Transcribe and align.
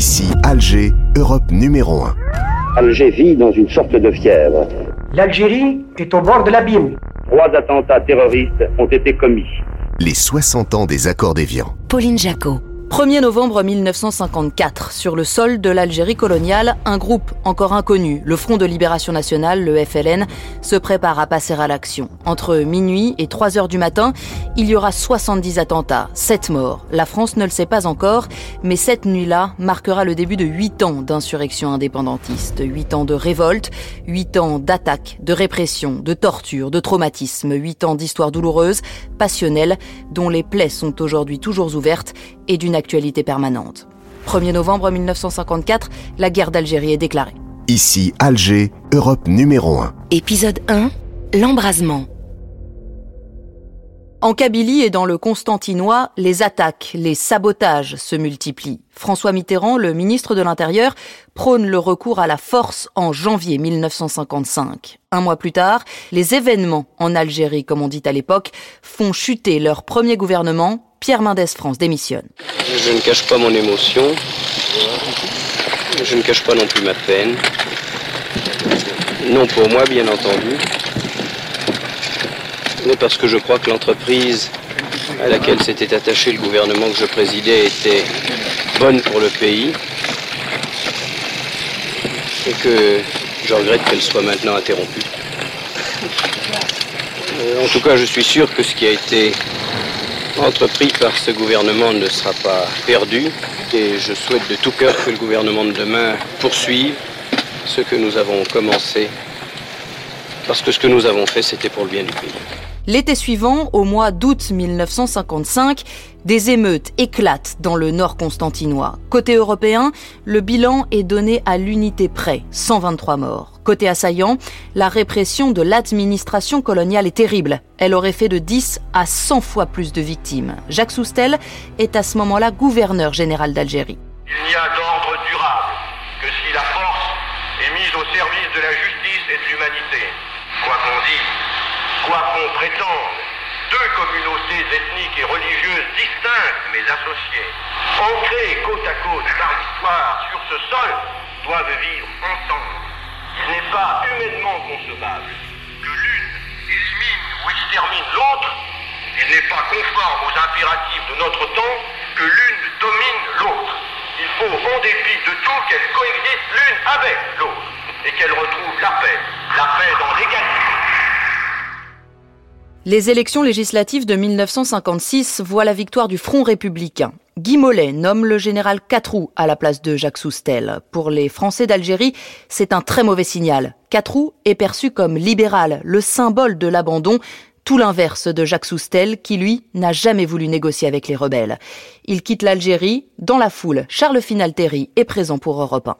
Ici, 0.00 0.24
Alger, 0.44 0.94
Europe 1.14 1.50
numéro 1.50 2.02
1. 2.02 2.16
Alger 2.78 3.10
vit 3.10 3.36
dans 3.36 3.52
une 3.52 3.68
sorte 3.68 3.94
de 3.94 4.10
fièvre. 4.10 4.66
L'Algérie 5.12 5.84
est 5.98 6.14
au 6.14 6.22
bord 6.22 6.42
de 6.42 6.50
l'abîme. 6.50 6.96
Trois 7.30 7.54
attentats 7.54 8.00
terroristes 8.00 8.64
ont 8.78 8.86
été 8.86 9.14
commis. 9.14 9.44
Les 9.98 10.14
60 10.14 10.72
ans 10.72 10.86
des 10.86 11.06
accords 11.06 11.34
d'Évian. 11.34 11.74
Pauline 11.90 12.16
Jacot. 12.16 12.62
1er 12.90 13.20
novembre 13.20 13.62
1954, 13.62 14.90
sur 14.90 15.14
le 15.14 15.22
sol 15.22 15.60
de 15.60 15.70
l'Algérie 15.70 16.16
coloniale, 16.16 16.76
un 16.84 16.98
groupe 16.98 17.30
encore 17.44 17.72
inconnu, 17.72 18.20
le 18.24 18.34
Front 18.34 18.56
de 18.56 18.66
Libération 18.66 19.12
Nationale, 19.12 19.64
le 19.64 19.82
FLN, 19.84 20.26
se 20.60 20.74
prépare 20.74 21.20
à 21.20 21.28
passer 21.28 21.54
à 21.54 21.68
l'action. 21.68 22.08
Entre 22.26 22.56
minuit 22.56 23.14
et 23.16 23.28
3 23.28 23.56
heures 23.56 23.68
du 23.68 23.78
matin, 23.78 24.12
il 24.56 24.66
y 24.66 24.74
aura 24.74 24.90
70 24.90 25.60
attentats, 25.60 26.10
7 26.14 26.50
morts. 26.50 26.84
La 26.90 27.06
France 27.06 27.36
ne 27.36 27.44
le 27.44 27.50
sait 27.50 27.64
pas 27.64 27.86
encore, 27.86 28.26
mais 28.64 28.76
cette 28.76 29.06
nuit-là 29.06 29.54
marquera 29.58 30.04
le 30.04 30.16
début 30.16 30.36
de 30.36 30.44
8 30.44 30.82
ans 30.82 31.00
d'insurrection 31.00 31.72
indépendantiste, 31.72 32.58
8 32.58 32.92
ans 32.92 33.04
de 33.04 33.14
révolte, 33.14 33.70
8 34.08 34.36
ans 34.36 34.58
d'attaques, 34.58 35.18
de 35.22 35.32
répression, 35.32 36.00
de 36.00 36.12
torture, 36.12 36.72
de 36.72 36.80
traumatisme, 36.80 37.52
8 37.54 37.84
ans 37.84 37.94
d'histoire 37.94 38.32
douloureuse, 38.32 38.82
passionnelle, 39.16 39.78
dont 40.10 40.28
les 40.28 40.42
plaies 40.42 40.68
sont 40.68 41.00
aujourd'hui 41.00 41.38
toujours 41.38 41.76
ouvertes 41.76 42.14
et 42.48 42.58
d'une 42.58 42.74
actualité 42.80 43.22
permanente. 43.22 43.86
1er 44.26 44.52
novembre 44.52 44.90
1954, 44.90 45.88
la 46.18 46.30
guerre 46.30 46.50
d'Algérie 46.50 46.92
est 46.92 46.98
déclarée. 46.98 47.34
Ici, 47.68 48.12
Alger, 48.18 48.72
Europe 48.92 49.28
numéro 49.28 49.78
1. 49.78 49.94
Épisode 50.10 50.58
1. 50.68 50.90
L'embrasement. 51.38 52.06
En 54.22 54.34
Kabylie 54.34 54.82
et 54.82 54.90
dans 54.90 55.06
le 55.06 55.16
Constantinois, 55.16 56.10
les 56.18 56.42
attaques, 56.42 56.90
les 56.92 57.14
sabotages 57.14 57.96
se 57.96 58.16
multiplient. 58.16 58.80
François 58.90 59.32
Mitterrand, 59.32 59.78
le 59.78 59.94
ministre 59.94 60.34
de 60.34 60.42
l'Intérieur, 60.42 60.94
prône 61.32 61.66
le 61.66 61.78
recours 61.78 62.18
à 62.18 62.26
la 62.26 62.36
force 62.36 62.90
en 62.96 63.14
janvier 63.14 63.56
1955. 63.56 64.98
Un 65.10 65.22
mois 65.22 65.38
plus 65.38 65.52
tard, 65.52 65.86
les 66.12 66.34
événements 66.34 66.84
en 66.98 67.16
Algérie, 67.16 67.64
comme 67.64 67.80
on 67.80 67.88
dit 67.88 68.02
à 68.04 68.12
l'époque, 68.12 68.50
font 68.82 69.14
chuter 69.14 69.58
leur 69.58 69.84
premier 69.84 70.18
gouvernement. 70.18 70.92
Pierre 71.00 71.22
Mendès 71.22 71.46
France 71.46 71.78
démissionne. 71.78 72.28
Je 72.76 72.92
ne 72.92 73.00
cache 73.00 73.26
pas 73.26 73.38
mon 73.38 73.48
émotion. 73.54 74.02
Je 76.04 76.14
ne 76.14 76.20
cache 76.20 76.44
pas 76.44 76.54
non 76.54 76.66
plus 76.66 76.84
ma 76.84 76.92
peine. 76.92 77.36
Non 79.30 79.46
pour 79.46 79.66
moi, 79.70 79.84
bien 79.84 80.06
entendu 80.06 80.58
mais 82.86 82.96
parce 82.96 83.16
que 83.16 83.28
je 83.28 83.36
crois 83.36 83.58
que 83.58 83.70
l'entreprise 83.70 84.50
à 85.22 85.28
laquelle 85.28 85.62
s'était 85.62 85.94
attaché 85.94 86.32
le 86.32 86.38
gouvernement 86.38 86.88
que 86.90 86.96
je 86.96 87.06
présidais 87.06 87.66
était 87.66 88.04
bonne 88.78 89.00
pour 89.02 89.20
le 89.20 89.28
pays 89.28 89.72
et 92.46 92.52
que 92.52 93.00
je 93.44 93.54
regrette 93.54 93.84
qu'elle 93.84 94.02
soit 94.02 94.22
maintenant 94.22 94.56
interrompue. 94.56 95.00
Euh, 97.40 97.64
en 97.64 97.68
tout 97.68 97.80
cas, 97.80 97.96
je 97.96 98.04
suis 98.04 98.24
sûr 98.24 98.52
que 98.54 98.62
ce 98.62 98.74
qui 98.74 98.86
a 98.86 98.92
été 98.92 99.32
entrepris 100.38 100.92
par 101.00 101.16
ce 101.16 101.30
gouvernement 101.32 101.92
ne 101.92 102.08
sera 102.08 102.32
pas 102.42 102.66
perdu 102.86 103.26
et 103.72 103.98
je 103.98 104.14
souhaite 104.14 104.48
de 104.48 104.56
tout 104.56 104.72
cœur 104.72 104.94
que 105.04 105.10
le 105.10 105.16
gouvernement 105.16 105.64
de 105.64 105.72
demain 105.72 106.14
poursuive 106.38 106.94
ce 107.66 107.82
que 107.82 107.96
nous 107.96 108.16
avons 108.16 108.42
commencé 108.44 109.08
parce 110.46 110.62
que 110.62 110.72
ce 110.72 110.78
que 110.78 110.86
nous 110.88 111.06
avons 111.06 111.26
fait, 111.26 111.42
c'était 111.42 111.68
pour 111.68 111.84
le 111.84 111.90
bien 111.90 112.02
du 112.02 112.12
pays. 112.12 112.69
L'été 112.86 113.14
suivant, 113.14 113.68
au 113.72 113.84
mois 113.84 114.10
d'août 114.10 114.50
1955, 114.50 115.82
des 116.24 116.50
émeutes 116.50 116.92
éclatent 116.98 117.56
dans 117.60 117.76
le 117.76 117.90
nord 117.90 118.16
constantinois. 118.16 118.98
Côté 119.10 119.34
européen, 119.34 119.92
le 120.24 120.40
bilan 120.40 120.86
est 120.90 121.02
donné 121.02 121.42
à 121.46 121.58
l'unité 121.58 122.08
près, 122.08 122.42
123 122.50 123.16
morts. 123.16 123.60
Côté 123.64 123.88
assaillant, 123.88 124.38
la 124.74 124.88
répression 124.88 125.50
de 125.50 125.62
l'administration 125.62 126.62
coloniale 126.62 127.06
est 127.06 127.16
terrible. 127.16 127.62
Elle 127.78 127.94
aurait 127.94 128.12
fait 128.12 128.28
de 128.28 128.38
10 128.38 128.80
à 128.92 129.06
100 129.06 129.40
fois 129.40 129.66
plus 129.66 129.92
de 129.92 130.00
victimes. 130.00 130.56
Jacques 130.68 130.90
Soustel 130.90 131.38
est 131.78 131.96
à 131.96 132.02
ce 132.02 132.18
moment-là 132.18 132.50
gouverneur 132.50 133.12
général 133.12 133.52
d'Algérie. 133.52 133.98
Il 134.26 134.48
n'y 134.48 134.54
a 134.54 134.68
d'ordre 134.76 135.20
durable 135.28 135.74
que 136.22 136.28
si 136.28 136.52
la 136.54 136.60
force 136.60 137.06
est 137.60 137.74
mise 137.74 137.94
au 137.94 138.04
service 138.16 138.50
de 138.56 138.60
la 138.60 138.72
justice 138.72 139.24
et 139.28 139.36
de 139.36 139.46
l'humanité. 139.52 140.02
Quoi 140.64 140.74
qu'on 140.74 141.00
dise, 141.06 141.39
quoi 142.10 142.34
qu'on 142.34 142.58
prétende, 142.58 143.14
deux 143.70 143.88
communautés 143.94 144.66
ethniques 144.74 145.18
et 145.18 145.24
religieuses 145.24 145.86
distinctes 145.94 146.64
mais 146.72 146.82
associées, 146.82 147.50
ancrées 148.02 148.62
côte 148.66 148.86
à 148.86 148.94
côte 149.06 149.30
par 149.38 149.50
l'histoire 149.54 150.26
sur 150.30 150.40
ce 150.50 150.58
sol, 150.70 150.90
doivent 151.44 151.78
vivre 151.80 152.08
ensemble. 152.26 152.82
Il 153.38 153.52
n'est 153.52 153.70
pas 153.70 154.02
humainement 154.10 154.58
concevable 154.58 155.30
que 155.82 155.86
l'une 155.86 156.34
élimine 156.66 157.30
ou 157.44 157.50
extermine 157.50 158.08
l'autre. 158.14 158.56
Il 159.22 159.28
n'est 159.30 159.48
pas 159.48 159.62
conforme 159.70 160.20
aux 160.26 160.34
impératifs 160.34 161.06
de 161.10 161.14
notre 161.14 161.46
temps 161.54 161.76
que 162.16 162.24
l'une 162.24 162.62
domine 162.80 163.22
l'autre. 163.38 163.76
Il 164.18 164.28
faut, 164.38 164.68
en 164.68 164.80
dépit 164.80 165.18
de 165.26 165.32
tout, 165.44 165.60
qu'elles 165.68 165.92
coexistent 165.94 166.54
l'une 166.58 166.78
avec 166.86 167.18
l'autre 167.38 167.70
et 168.04 168.12
qu'elles 168.12 168.32
retrouvent 168.32 168.80
la 168.82 168.90
paix, 168.98 169.18
la 169.56 169.64
paix 169.78 169.94
dans 170.00 170.14
l'égalité. 170.18 170.79
Les 172.86 173.10
élections 173.10 173.42
législatives 173.42 174.06
de 174.06 174.16
1956 174.16 175.42
voient 175.44 175.66
la 175.66 175.74
victoire 175.74 176.08
du 176.08 176.16
Front 176.16 176.42
républicain. 176.42 177.12
Guy 177.38 177.58
Mollet 177.58 177.92
nomme 177.92 178.24
le 178.24 178.38
général 178.38 178.80
Catroux 178.80 179.30
à 179.36 179.46
la 179.46 179.54
place 179.54 179.82
de 179.82 179.96
Jacques 179.96 180.16
Soustel. 180.16 180.78
Pour 180.90 181.10
les 181.10 181.28
Français 181.28 181.66
d'Algérie, 181.66 182.14
c'est 182.48 182.72
un 182.72 182.80
très 182.80 183.02
mauvais 183.02 183.22
signal. 183.22 183.76
Catroux 183.90 184.32
est 184.46 184.54
perçu 184.54 184.90
comme 184.90 185.18
libéral, 185.18 185.82
le 185.84 186.00
symbole 186.00 186.56
de 186.56 186.68
l'abandon, 186.68 187.18
tout 187.64 187.76
l'inverse 187.76 188.28
de 188.28 188.46
Jacques 188.46 188.64
Soustel 188.64 189.20
qui, 189.20 189.36
lui, 189.36 189.64
n'a 189.74 189.92
jamais 189.92 190.24
voulu 190.24 190.48
négocier 190.48 190.88
avec 190.88 191.06
les 191.06 191.16
rebelles. 191.16 191.58
Il 192.06 192.22
quitte 192.22 192.42
l'Algérie. 192.42 193.04
Dans 193.18 193.36
la 193.36 193.50
foule, 193.50 193.84
Charles 193.90 194.22
Finalteri 194.22 194.88
est 194.96 195.04
présent 195.04 195.36
pour 195.36 195.60
Europe 195.60 195.88
1. 195.88 195.96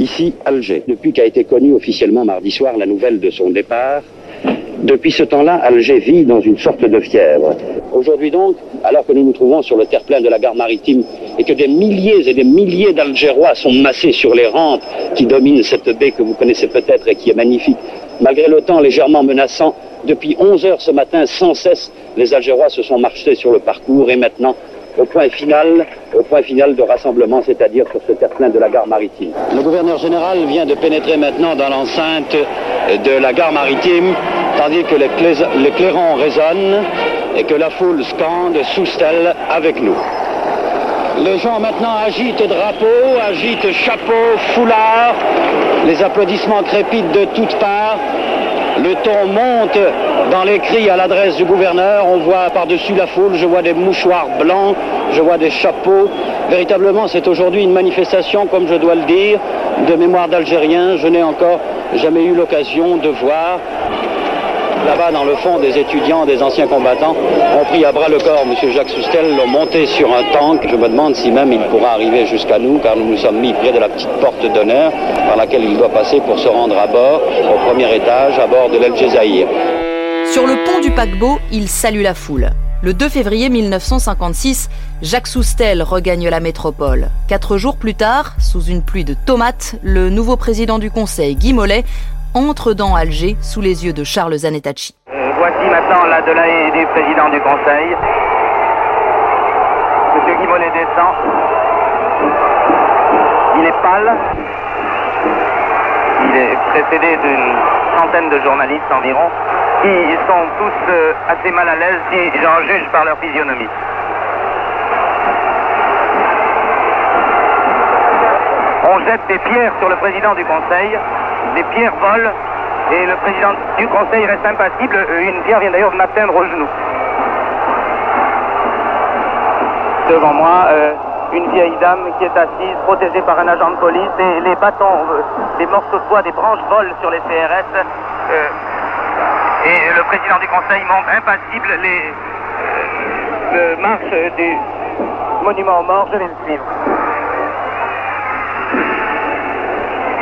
Ici, 0.00 0.34
Alger. 0.44 0.82
Depuis 0.88 1.12
qu'a 1.12 1.26
été 1.26 1.44
connue 1.44 1.74
officiellement 1.74 2.24
mardi 2.24 2.50
soir 2.50 2.76
la 2.76 2.86
nouvelle 2.86 3.20
de 3.20 3.30
son 3.30 3.50
départ, 3.50 4.02
depuis 4.84 5.10
ce 5.10 5.22
temps-là, 5.22 5.54
Alger 5.56 5.98
vit 5.98 6.24
dans 6.24 6.40
une 6.40 6.58
sorte 6.58 6.84
de 6.84 7.00
fièvre. 7.00 7.56
Aujourd'hui 7.92 8.30
donc, 8.30 8.56
alors 8.84 9.06
que 9.06 9.12
nous 9.12 9.24
nous 9.24 9.32
trouvons 9.32 9.62
sur 9.62 9.76
le 9.76 9.86
terre-plein 9.86 10.20
de 10.20 10.28
la 10.28 10.38
gare 10.38 10.54
maritime 10.54 11.02
et 11.38 11.44
que 11.44 11.54
des 11.54 11.68
milliers 11.68 12.28
et 12.28 12.34
des 12.34 12.44
milliers 12.44 12.92
d'Algérois 12.92 13.54
sont 13.54 13.72
massés 13.72 14.12
sur 14.12 14.34
les 14.34 14.46
rampes 14.46 14.82
qui 15.14 15.24
dominent 15.24 15.62
cette 15.62 15.88
baie 15.98 16.10
que 16.10 16.22
vous 16.22 16.34
connaissez 16.34 16.66
peut-être 16.68 17.08
et 17.08 17.14
qui 17.14 17.30
est 17.30 17.34
magnifique, 17.34 17.78
malgré 18.20 18.46
le 18.46 18.60
temps 18.60 18.80
légèrement 18.80 19.22
menaçant, 19.22 19.74
depuis 20.06 20.36
11 20.38 20.66
heures 20.66 20.80
ce 20.82 20.90
matin, 20.90 21.24
sans 21.24 21.54
cesse, 21.54 21.90
les 22.16 22.34
Algérois 22.34 22.68
se 22.68 22.82
sont 22.82 22.98
marchés 22.98 23.34
sur 23.34 23.52
le 23.52 23.60
parcours 23.60 24.10
et 24.10 24.16
maintenant, 24.16 24.54
au 24.98 25.04
point 25.04 25.28
final, 25.28 25.86
de 26.74 26.82
rassemblement, 26.82 27.42
c'est-à-dire 27.44 27.84
sur 27.90 28.00
ce 28.06 28.12
terre-plein 28.12 28.48
de 28.48 28.58
la 28.58 28.68
gare 28.68 28.86
maritime. 28.86 29.32
Le 29.54 29.62
gouverneur 29.62 29.98
général 29.98 30.44
vient 30.46 30.66
de 30.66 30.74
pénétrer 30.74 31.16
maintenant 31.16 31.54
dans 31.56 31.68
l'enceinte 31.68 32.36
de 33.04 33.20
la 33.20 33.32
gare 33.32 33.52
maritime, 33.52 34.14
tandis 34.56 34.84
que 34.84 34.94
les, 34.94 35.70
clairons 35.70 36.14
résonnent 36.14 36.82
et 37.36 37.44
que 37.44 37.54
la 37.54 37.70
foule 37.70 38.04
scande 38.04 38.62
sous 38.74 38.86
stèle 38.86 39.34
avec 39.50 39.80
nous. 39.80 39.96
Les 41.24 41.38
gens 41.38 41.60
maintenant 41.60 41.96
agitent 42.04 42.46
drapeaux, 42.48 43.18
agitent 43.28 43.72
chapeaux, 43.72 44.36
foulards, 44.54 45.14
les 45.86 46.02
applaudissements 46.02 46.62
crépitent 46.62 47.12
de 47.12 47.24
toutes 47.34 47.54
parts. 47.56 47.98
Le 48.84 48.96
ton 48.96 49.24
monte 49.28 49.78
dans 50.30 50.44
les 50.44 50.58
cris 50.58 50.90
à 50.90 50.96
l'adresse 50.98 51.36
du 51.36 51.46
gouverneur. 51.46 52.06
On 52.06 52.18
voit 52.18 52.50
par-dessus 52.50 52.94
la 52.94 53.06
foule, 53.06 53.34
je 53.34 53.46
vois 53.46 53.62
des 53.62 53.72
mouchoirs 53.72 54.28
blancs, 54.38 54.76
je 55.12 55.22
vois 55.22 55.38
des 55.38 55.48
chapeaux. 55.48 56.10
Véritablement, 56.50 57.08
c'est 57.08 57.26
aujourd'hui 57.26 57.62
une 57.62 57.72
manifestation, 57.72 58.46
comme 58.46 58.68
je 58.68 58.74
dois 58.74 58.94
le 58.94 59.04
dire, 59.04 59.40
de 59.88 59.94
mémoire 59.94 60.28
d'Algériens. 60.28 60.98
Je 60.98 61.06
n'ai 61.06 61.22
encore 61.22 61.60
jamais 61.94 62.24
eu 62.24 62.34
l'occasion 62.34 62.98
de 62.98 63.08
voir. 63.08 63.58
Là-bas, 64.84 65.12
dans 65.12 65.24
le 65.24 65.34
fond, 65.36 65.58
des 65.58 65.78
étudiants, 65.78 66.26
des 66.26 66.42
anciens 66.42 66.66
combattants 66.66 67.16
ont 67.58 67.64
pris 67.64 67.84
à 67.84 67.92
bras 67.92 68.08
le 68.08 68.18
corps 68.18 68.44
M. 68.44 68.70
Jacques 68.70 68.90
Soustel, 68.90 69.36
l'ont 69.36 69.46
monté 69.46 69.86
sur 69.86 70.08
un 70.14 70.22
tank. 70.32 70.66
Je 70.68 70.76
me 70.76 70.88
demande 70.88 71.16
si 71.16 71.30
même 71.30 71.52
il 71.52 71.60
pourra 71.70 71.92
arriver 71.92 72.26
jusqu'à 72.26 72.58
nous, 72.58 72.78
car 72.78 72.96
nous 72.96 73.06
nous 73.06 73.16
sommes 73.16 73.40
mis 73.40 73.52
près 73.54 73.72
de 73.72 73.78
la 73.78 73.88
petite 73.88 74.12
porte 74.20 74.44
d'honneur 74.52 74.92
par 75.26 75.36
laquelle 75.36 75.64
il 75.64 75.76
doit 75.76 75.88
passer 75.88 76.20
pour 76.20 76.38
se 76.38 76.48
rendre 76.48 76.78
à 76.78 76.86
bord, 76.86 77.22
au 77.22 77.66
premier 77.66 77.94
étage, 77.94 78.38
à 78.38 78.46
bord 78.46 78.68
de 78.70 78.78
l'El. 78.78 78.94
Sur 78.94 80.46
le 80.46 80.64
pont 80.64 80.80
du 80.80 80.90
paquebot, 80.90 81.38
il 81.50 81.68
salue 81.68 82.02
la 82.02 82.14
foule. 82.14 82.50
Le 82.82 82.92
2 82.92 83.08
février 83.08 83.48
1956, 83.48 84.68
Jacques 85.00 85.26
Soustel 85.26 85.82
regagne 85.82 86.28
la 86.28 86.40
métropole. 86.40 87.08
Quatre 87.28 87.56
jours 87.56 87.76
plus 87.76 87.94
tard, 87.94 88.34
sous 88.38 88.62
une 88.64 88.82
pluie 88.82 89.04
de 89.04 89.14
tomates, 89.14 89.76
le 89.82 90.10
nouveau 90.10 90.36
président 90.36 90.78
du 90.78 90.90
Conseil, 90.90 91.34
Guy 91.34 91.54
Mollet, 91.54 91.84
entre 92.34 92.72
dans 92.74 92.94
Alger 92.94 93.36
sous 93.40 93.60
les 93.60 93.86
yeux 93.86 93.92
de 93.92 94.04
Charles 94.04 94.36
Zanettacci. 94.36 94.94
Voici 95.38 95.70
maintenant 95.70 96.04
la 96.06 96.20
Delahaye 96.22 96.72
du 96.72 96.86
président 96.86 97.28
du 97.30 97.40
Conseil. 97.40 97.96
Monsieur 100.16 100.34
Guy 100.34 100.46
Mollet 100.46 100.70
descend. 100.70 101.14
pâle. 103.84 104.12
Il 106.26 106.36
est 106.36 106.56
précédé 106.70 107.16
d'une 107.22 107.54
centaine 107.96 108.30
de 108.30 108.40
journalistes 108.40 108.90
environ, 108.90 109.30
qui 109.82 109.94
sont 110.26 110.44
tous 110.58 110.92
euh, 110.92 111.12
assez 111.28 111.50
mal 111.50 111.68
à 111.68 111.76
l'aise 111.76 112.00
si 112.10 112.40
j'en 112.42 112.60
juge 112.66 112.88
par 112.90 113.04
leur 113.04 113.18
physionomie. 113.18 113.68
On 118.90 118.98
jette 119.04 119.26
des 119.28 119.38
pierres 119.38 119.72
sur 119.78 119.88
le 119.88 119.96
président 119.96 120.34
du 120.34 120.44
Conseil, 120.44 120.98
des 121.54 121.62
pierres 121.74 121.94
volent, 122.00 122.30
et 122.92 123.06
le 123.06 123.16
président 123.16 123.52
du 123.78 123.86
Conseil 123.88 124.26
reste 124.26 124.44
impassible. 124.46 124.96
Euh, 124.96 125.20
Une 125.28 125.42
pierre 125.42 125.60
vient 125.60 125.70
d'ailleurs 125.70 125.90
de 125.92 125.96
m'atteindre 125.96 126.34
au 126.36 126.44
genou. 126.44 126.66
Devant 130.10 130.34
moi, 130.34 130.66
euh, 130.68 130.92
une 131.32 131.50
vieille 131.52 131.76
dame 131.80 132.04
qui 132.18 132.24
est 132.24 132.36
assise, 132.36 132.76
protégée 132.84 133.22
par 133.22 133.38
un 133.38 133.48
agent 133.48 133.70
de 133.70 133.76
police, 133.76 134.10
et 134.18 134.40
les 134.40 134.54
bâtons, 134.56 134.84
euh, 135.10 135.22
des 135.58 135.66
morceaux 135.66 135.98
de 135.98 136.08
bois, 136.08 136.22
des 136.22 136.32
branches 136.32 136.60
volent 136.68 136.94
sur 137.00 137.10
les 137.10 137.18
CRS. 137.20 137.64
euh, 138.30 138.48
et 139.66 139.96
le 139.96 140.02
président 140.04 140.38
du 140.40 140.46
Conseil 140.48 140.84
monte 140.84 141.06
impassible 141.16 141.68
les 141.82 142.12
euh, 143.54 143.76
marches 143.80 144.32
du 144.36 144.56
monument 145.42 145.80
aux 145.80 145.84
morts. 145.84 146.06
Je 146.12 146.18
vais 146.18 146.24
le 146.24 146.44
suivre. 146.44 146.62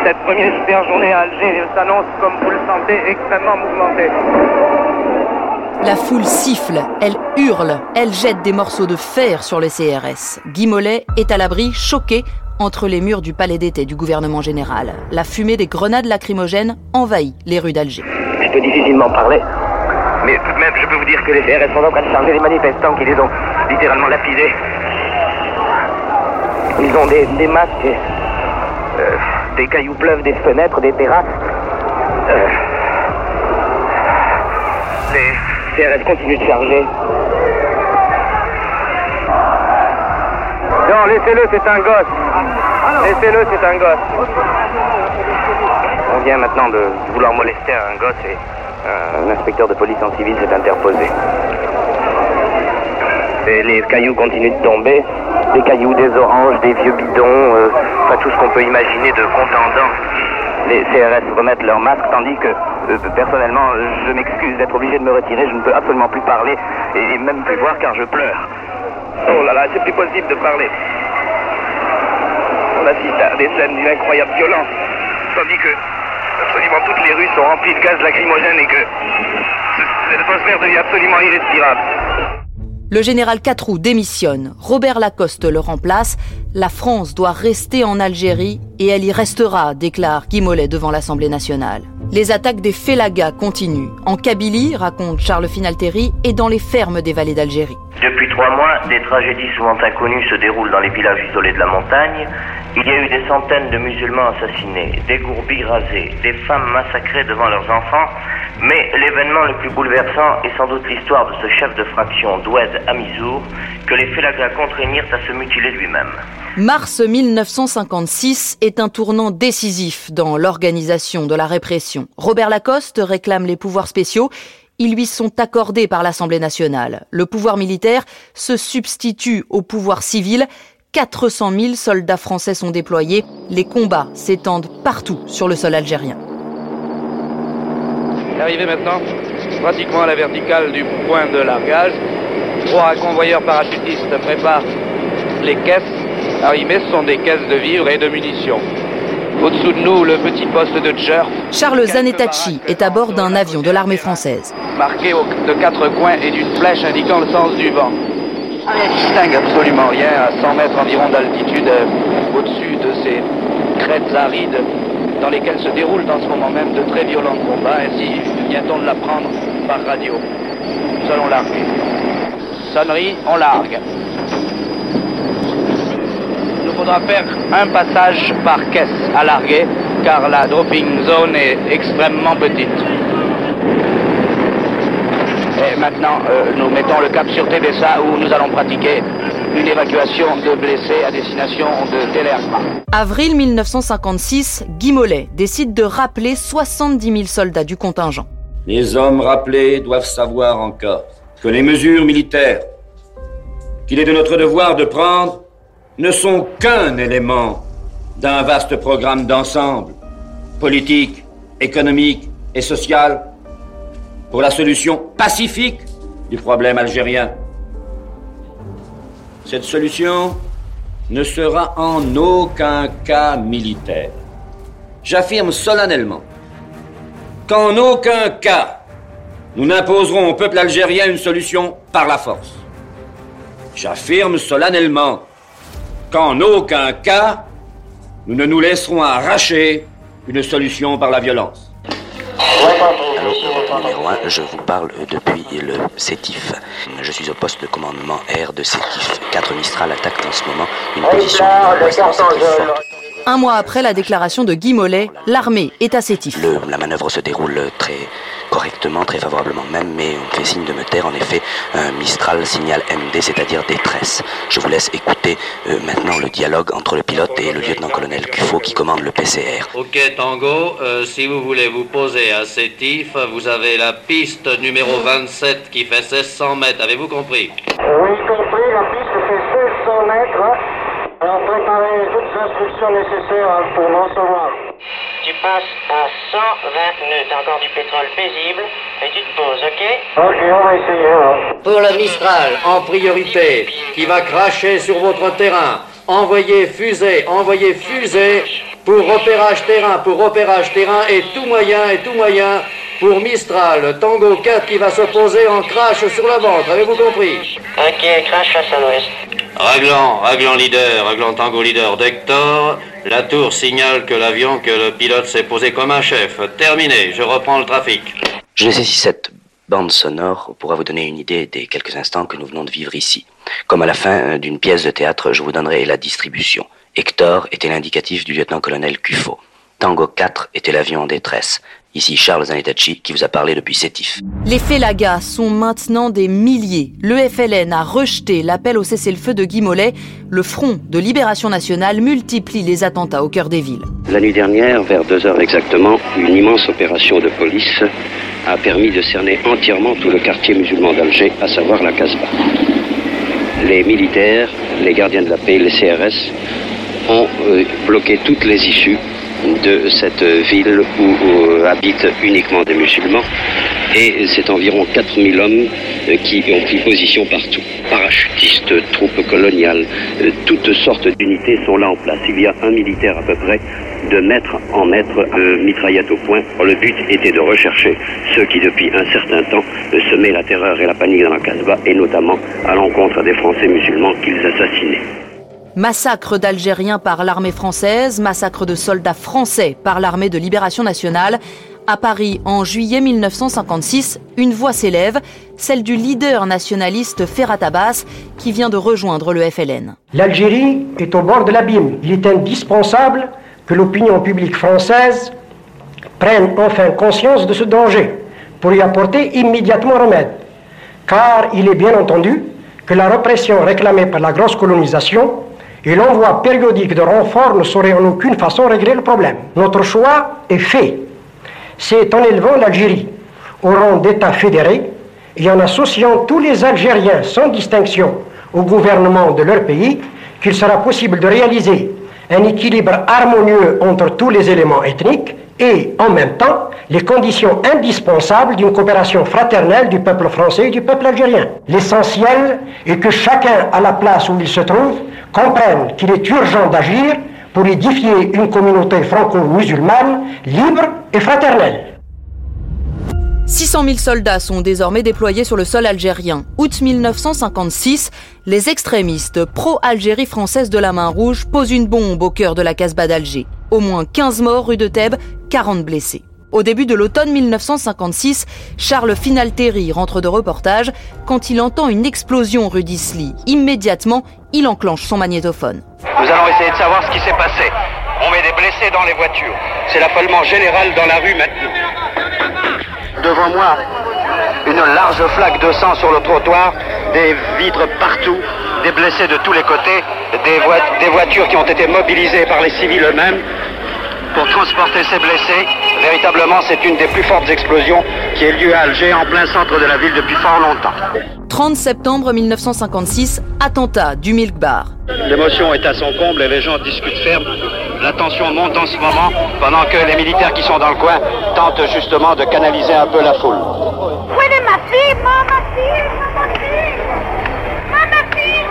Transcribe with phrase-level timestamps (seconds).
[0.05, 4.11] Cette première super journée à Alger s'annonce, comme vous le sentez, extrêmement mouvementée.
[5.85, 10.41] La foule siffle, elle hurle, elle jette des morceaux de fer sur les CRS.
[10.49, 12.25] Guy Mollet est à l'abri, choqué,
[12.59, 14.93] entre les murs du palais d'été du gouvernement général.
[15.11, 18.03] La fumée des grenades lacrymogènes envahit les rues d'Alger.
[18.43, 19.41] Je peux difficilement parler.
[20.25, 22.13] Mais tout de même, je peux vous dire que les CRS sont en train de
[22.13, 23.29] charger les manifestants qui les ont
[23.71, 24.53] littéralement lapidés.
[26.81, 27.71] Ils ont des, des masques,
[29.01, 29.17] euh,
[29.57, 31.25] des cailloux pleuvent des fenêtres, des terrasses.
[32.31, 32.49] Euh,
[35.13, 35.33] les
[35.77, 36.87] CRS continuent de charger.
[40.89, 42.13] Non, laissez-le, c'est un gosse.
[43.05, 44.27] Laissez-le, c'est un gosse.
[46.15, 48.37] On vient maintenant de vouloir molester un gosse et
[48.89, 51.11] un inspecteur de police en civil s'est interposé.
[53.47, 55.03] Et les cailloux continuent de tomber.
[55.55, 57.69] Des cailloux, des oranges, des vieux bidons, euh,
[58.05, 59.91] enfin tout ce qu'on peut imaginer de contendant.
[60.69, 63.73] Les CRS remettent leur masque tandis que, euh, personnellement,
[64.06, 65.47] je m'excuse d'être obligé de me retirer.
[65.49, 66.56] Je ne peux absolument plus parler
[66.94, 68.49] et même plus voir car je pleure.
[69.29, 70.71] Oh là là, c'est plus possible de parler.
[72.83, 74.67] On assiste à des scènes d'une incroyable violence,
[75.37, 75.69] tandis que
[76.47, 78.87] absolument toutes les rues sont remplies de gaz lacrymogène et que
[80.11, 81.81] cette atmosphère devient absolument irrespirable.
[82.93, 86.19] Le général Catroux démissionne, Robert Lacoste le remplace.
[86.53, 91.31] La France doit rester en Algérie et elle y restera, déclare Guy Mollet devant l'Assemblée
[91.31, 91.85] nationale.
[92.12, 93.89] Les attaques des Félagas continuent.
[94.05, 97.79] En Kabylie, raconte Charles Finalteri, et dans les fermes des vallées d'Algérie.
[98.03, 101.67] Depuis trois mois, des tragédies souvent inconnues se déroulent dans les villages isolés de la
[101.67, 102.27] montagne.
[102.75, 107.23] Il y a eu des centaines de musulmans assassinés, des gourbis rasés, des femmes massacrées
[107.23, 108.09] devant leurs enfants.
[108.61, 112.71] Mais l'événement le plus bouleversant est sans doute l'histoire de ce chef de fraction d'Oued
[112.89, 113.41] Amizour
[113.87, 116.11] que les Félagas contraignirent à se mutiler lui-même.
[116.57, 122.09] Mars 1956 est un tournant décisif dans l'organisation de la répression.
[122.17, 124.29] Robert Lacoste réclame les pouvoirs spéciaux.
[124.84, 127.06] Ils lui sont accordés par l'Assemblée nationale.
[127.12, 128.02] Le pouvoir militaire
[128.34, 130.49] se substitue au pouvoir civil.
[130.90, 133.25] 400 000 soldats français sont déployés.
[133.49, 136.17] Les combats s'étendent partout sur le sol algérien.
[138.40, 139.00] Arrivé maintenant,
[139.62, 141.93] pratiquement à la verticale du point de largage,
[142.67, 144.64] trois convoyeurs parachutistes préparent
[145.44, 146.43] les caisses.
[146.43, 148.58] Arrivées, ce sont des caisses de vivres et de munitions.
[149.44, 151.27] Au-dessous de nous, le petit poste de Djerf.
[151.50, 154.55] Charles Zanettacci est à bord d'un avion de l'armée française.
[154.79, 157.91] Marqué de quatre coins et d'une flèche indiquant le sens du vent.
[157.91, 163.21] On ne distingue absolument rien à 100 mètres environ d'altitude euh, au-dessus de ces
[163.85, 164.61] crêtes arides
[165.20, 167.79] dans lesquelles se déroulent en ce moment même de très violents combats.
[167.84, 169.29] Ainsi vient-on de l'apprendre
[169.67, 170.15] par radio.
[171.03, 171.65] Nous allons larguer.
[172.72, 173.81] Sonnerie, on largue.
[176.82, 179.65] Il faudra faire un passage par caisse à larguer,
[180.03, 182.67] car la dropping zone est extrêmement petite.
[185.62, 189.01] Et maintenant, euh, nous mettons le cap sur Tébessa où nous allons pratiquer
[189.56, 192.58] une évacuation de blessés à destination de Téléacma.
[192.91, 198.27] Avril 1956, Guy Mollet décide de rappeler 70 000 soldats du contingent.
[198.67, 201.05] Les hommes rappelés doivent savoir encore
[201.41, 202.62] que les mesures militaires
[203.86, 205.42] qu'il est de notre devoir de prendre
[205.99, 207.65] ne sont qu'un élément
[208.17, 209.94] d'un vaste programme d'ensemble,
[210.61, 211.25] politique,
[211.61, 213.22] économique et social,
[214.31, 215.81] pour la solution pacifique
[216.31, 217.31] du problème algérien.
[219.44, 220.37] Cette solution
[221.11, 224.11] ne sera en aucun cas militaire.
[225.03, 226.22] J'affirme solennellement
[227.46, 228.79] qu'en aucun cas
[229.55, 232.55] nous n'imposerons au peuple algérien une solution par la force.
[233.75, 235.22] J'affirme solennellement
[236.13, 237.45] qu'en aucun cas
[238.27, 239.85] nous ne nous laisserons arracher
[240.29, 241.73] une solution par la violence.
[242.39, 246.53] Allô, Europe numéro 1, je vous parle depuis le Sétif.
[247.01, 249.21] Je suis au poste de commandement air de Sétif.
[249.33, 250.67] Quatre Mistral attaquent en ce moment
[250.97, 251.45] une position.
[253.27, 256.39] Un mois après la déclaration de Guy Mollet, l'armée est à Sétif.
[256.69, 258.09] la manœuvre se déroule très
[258.53, 261.06] correctement, très favorablement même, mais on fait signe de me taire.
[261.06, 261.41] En effet,
[261.75, 264.23] un Mistral signal MD, c'est-à-dire détresse.
[264.51, 268.59] Je vous laisse écouter euh, maintenant le dialogue entre le pilote et le lieutenant-colonel Cufo
[268.59, 269.65] qui commande le PCR.
[269.75, 274.99] Ok Tango, euh, si vous voulez vous poser à Sétif, vous avez la piste numéro
[275.03, 276.82] 27 qui fait 1600 mètres.
[276.85, 277.51] Avez-vous compris?
[277.56, 278.67] Oui, compris.
[278.75, 279.43] La piste fait
[279.87, 280.59] 1600 mètres.
[281.23, 284.51] Alors préparez toutes les instructions nécessaires pour m'en recevoir.
[285.24, 288.62] Tu passes à 120 nœuds, t'as encore du pétrole paisible,
[289.05, 289.82] et tu te poses, ok?
[290.17, 291.06] Ok, on va essayer.
[291.06, 291.55] Hein.
[291.62, 298.43] Pour le Mistral, en priorité, qui va cracher sur votre terrain, envoyez fusée, envoyez fusée
[298.84, 302.60] pour repérage terrain, pour repérage terrain, et tout moyen, et tout moyen
[303.03, 307.59] pour Mistral, Tango 4 qui va se poser en crash sur la ventre, avez-vous compris?
[307.77, 309.09] Ok, crash face à l'ouest.
[309.56, 315.27] Raglan, Raglan leader, Raglan Tango leader d'Hector, la tour signale que l'avion que le pilote
[315.27, 316.39] s'est posé comme un chef.
[316.56, 318.03] Terminé, je reprends le trafic.
[318.55, 319.31] Je ne sais si cette
[319.69, 322.94] bande sonore pourra vous donner une idée des quelques instants que nous venons de vivre
[322.94, 323.27] ici.
[323.67, 326.67] Comme à la fin d'une pièce de théâtre, je vous donnerai la distribution.
[326.94, 329.41] Hector était l'indicatif du lieutenant-colonel Cufo.
[329.81, 331.61] Tango 4 était l'avion en détresse.
[331.94, 334.20] Ici Charles Zanetacci qui vous a parlé depuis Sétif.
[334.46, 336.93] Les Félagas sont maintenant des milliers.
[337.03, 339.93] Le FLN a rejeté l'appel au cessez-le-feu de Guy Mollet.
[340.31, 343.82] Le Front de Libération Nationale multiplie les attentats au cœur des villes.
[344.08, 347.82] La nuit dernière, vers deux heures exactement, une immense opération de police
[348.46, 352.31] a permis de cerner entièrement tout le quartier musulman d'Alger, à savoir la Casbah.
[353.67, 354.49] Les militaires,
[354.82, 356.32] les gardiens de la paix, les CRS
[357.11, 358.96] ont euh, bloqué toutes les issues
[359.65, 363.22] de cette ville où, habitent uniquement des musulmans.
[363.94, 365.67] Et c'est environ 4000 hommes
[366.08, 367.61] euh, qui ont pris position partout.
[367.91, 369.84] Parachutistes, troupes coloniales,
[370.22, 372.19] euh, toutes sortes d'unités sont là en place.
[372.27, 373.61] Il y a un militaire à peu près
[374.11, 376.43] de mètre en mètre euh, mitraillette au point.
[376.65, 377.96] Le but était de rechercher
[378.34, 379.65] ceux qui depuis un certain temps
[380.11, 383.69] semaient la terreur et la panique dans la Casbah et notamment à l'encontre des Français
[383.69, 385.21] musulmans qu'ils assassinaient.
[385.74, 391.38] Massacre d'Algériens par l'armée française, massacre de soldats français par l'armée de libération nationale.
[391.86, 395.19] À Paris, en juillet 1956, une voix s'élève,
[395.56, 398.05] celle du leader nationaliste Ferhat Abbas,
[398.36, 399.96] qui vient de rejoindre le FLN.
[400.12, 401.98] L'Algérie est au bord de l'abîme.
[402.02, 403.31] Il est indispensable
[403.64, 405.32] que l'opinion publique française
[406.19, 408.14] prenne enfin conscience de ce danger
[408.60, 410.29] pour y apporter immédiatement remède.
[411.06, 412.43] Car il est bien entendu
[412.84, 415.32] que la répression réclamée par la grosse colonisation
[415.84, 419.36] et l'envoi périodique de renforts ne saurait en aucune façon régler le problème.
[419.56, 420.98] Notre choix est fait.
[421.79, 423.08] C'est en élevant l'Algérie
[423.62, 424.82] au rang d'État fédéré
[425.36, 428.15] et en associant tous les Algériens sans distinction
[428.53, 430.01] au gouvernement de leur pays
[430.43, 431.91] qu'il sera possible de réaliser
[432.31, 438.56] un équilibre harmonieux entre tous les éléments ethniques et en même temps les conditions indispensables
[438.56, 441.46] d'une coopération fraternelle du peuple français et du peuple algérien.
[441.69, 444.98] L'essentiel est que chacun, à la place où il se trouve,
[445.32, 447.17] comprenne qu'il est urgent d'agir
[447.53, 451.93] pour édifier une communauté franco-musulmane libre et fraternelle.
[453.46, 456.46] 600 000 soldats sont désormais déployés sur le sol algérien.
[456.56, 458.10] Août 1956,
[458.46, 462.72] les extrémistes pro-Algérie française de la main rouge posent une bombe au cœur de la
[462.72, 463.46] Casbah d'Alger.
[463.70, 465.17] Au moins 15 morts rue de Thèbes,
[465.51, 466.22] 40 blessés.
[466.53, 468.44] Au début de l'automne 1956,
[468.77, 470.93] Charles Finalteri rentre de reportage
[471.25, 473.35] quand il entend une explosion rue d'Isly.
[473.47, 475.82] Immédiatement, il enclenche son magnétophone.
[476.05, 477.73] Nous allons essayer de savoir ce qui s'est passé.
[478.21, 479.55] On met des blessés dans les voitures.
[479.89, 481.73] C'est l'affolement général dans la rue maintenant.
[483.25, 483.79] Devant moi,
[484.67, 486.75] une large flaque de sang sur le trottoir,
[487.15, 488.37] des vitres partout,
[488.85, 490.05] des blessés de tous les côtés,
[490.44, 490.61] des,
[491.03, 493.41] des voitures qui ont été mobilisées par les civils eux-mêmes
[494.35, 495.67] pour transporter ces blessés.
[496.03, 498.03] Véritablement, c'est une des plus fortes explosions
[498.35, 500.93] qui ait lieu à Alger, en plein centre de la ville depuis fort longtemps.
[501.49, 504.87] 30 septembre 1956, attentat du Milk Bar.
[505.29, 507.44] L'émotion est à son comble et les gens discutent ferme.
[508.03, 509.31] La tension monte en ce moment
[509.61, 511.21] pendant que les militaires qui sont dans le coin
[511.55, 513.55] tentent justement de canaliser un peu la foule.
[513.55, 516.03] Où est ma fille, ma fille,
[516.35, 516.99] ma fille,
[517.92, 518.66] ma fille,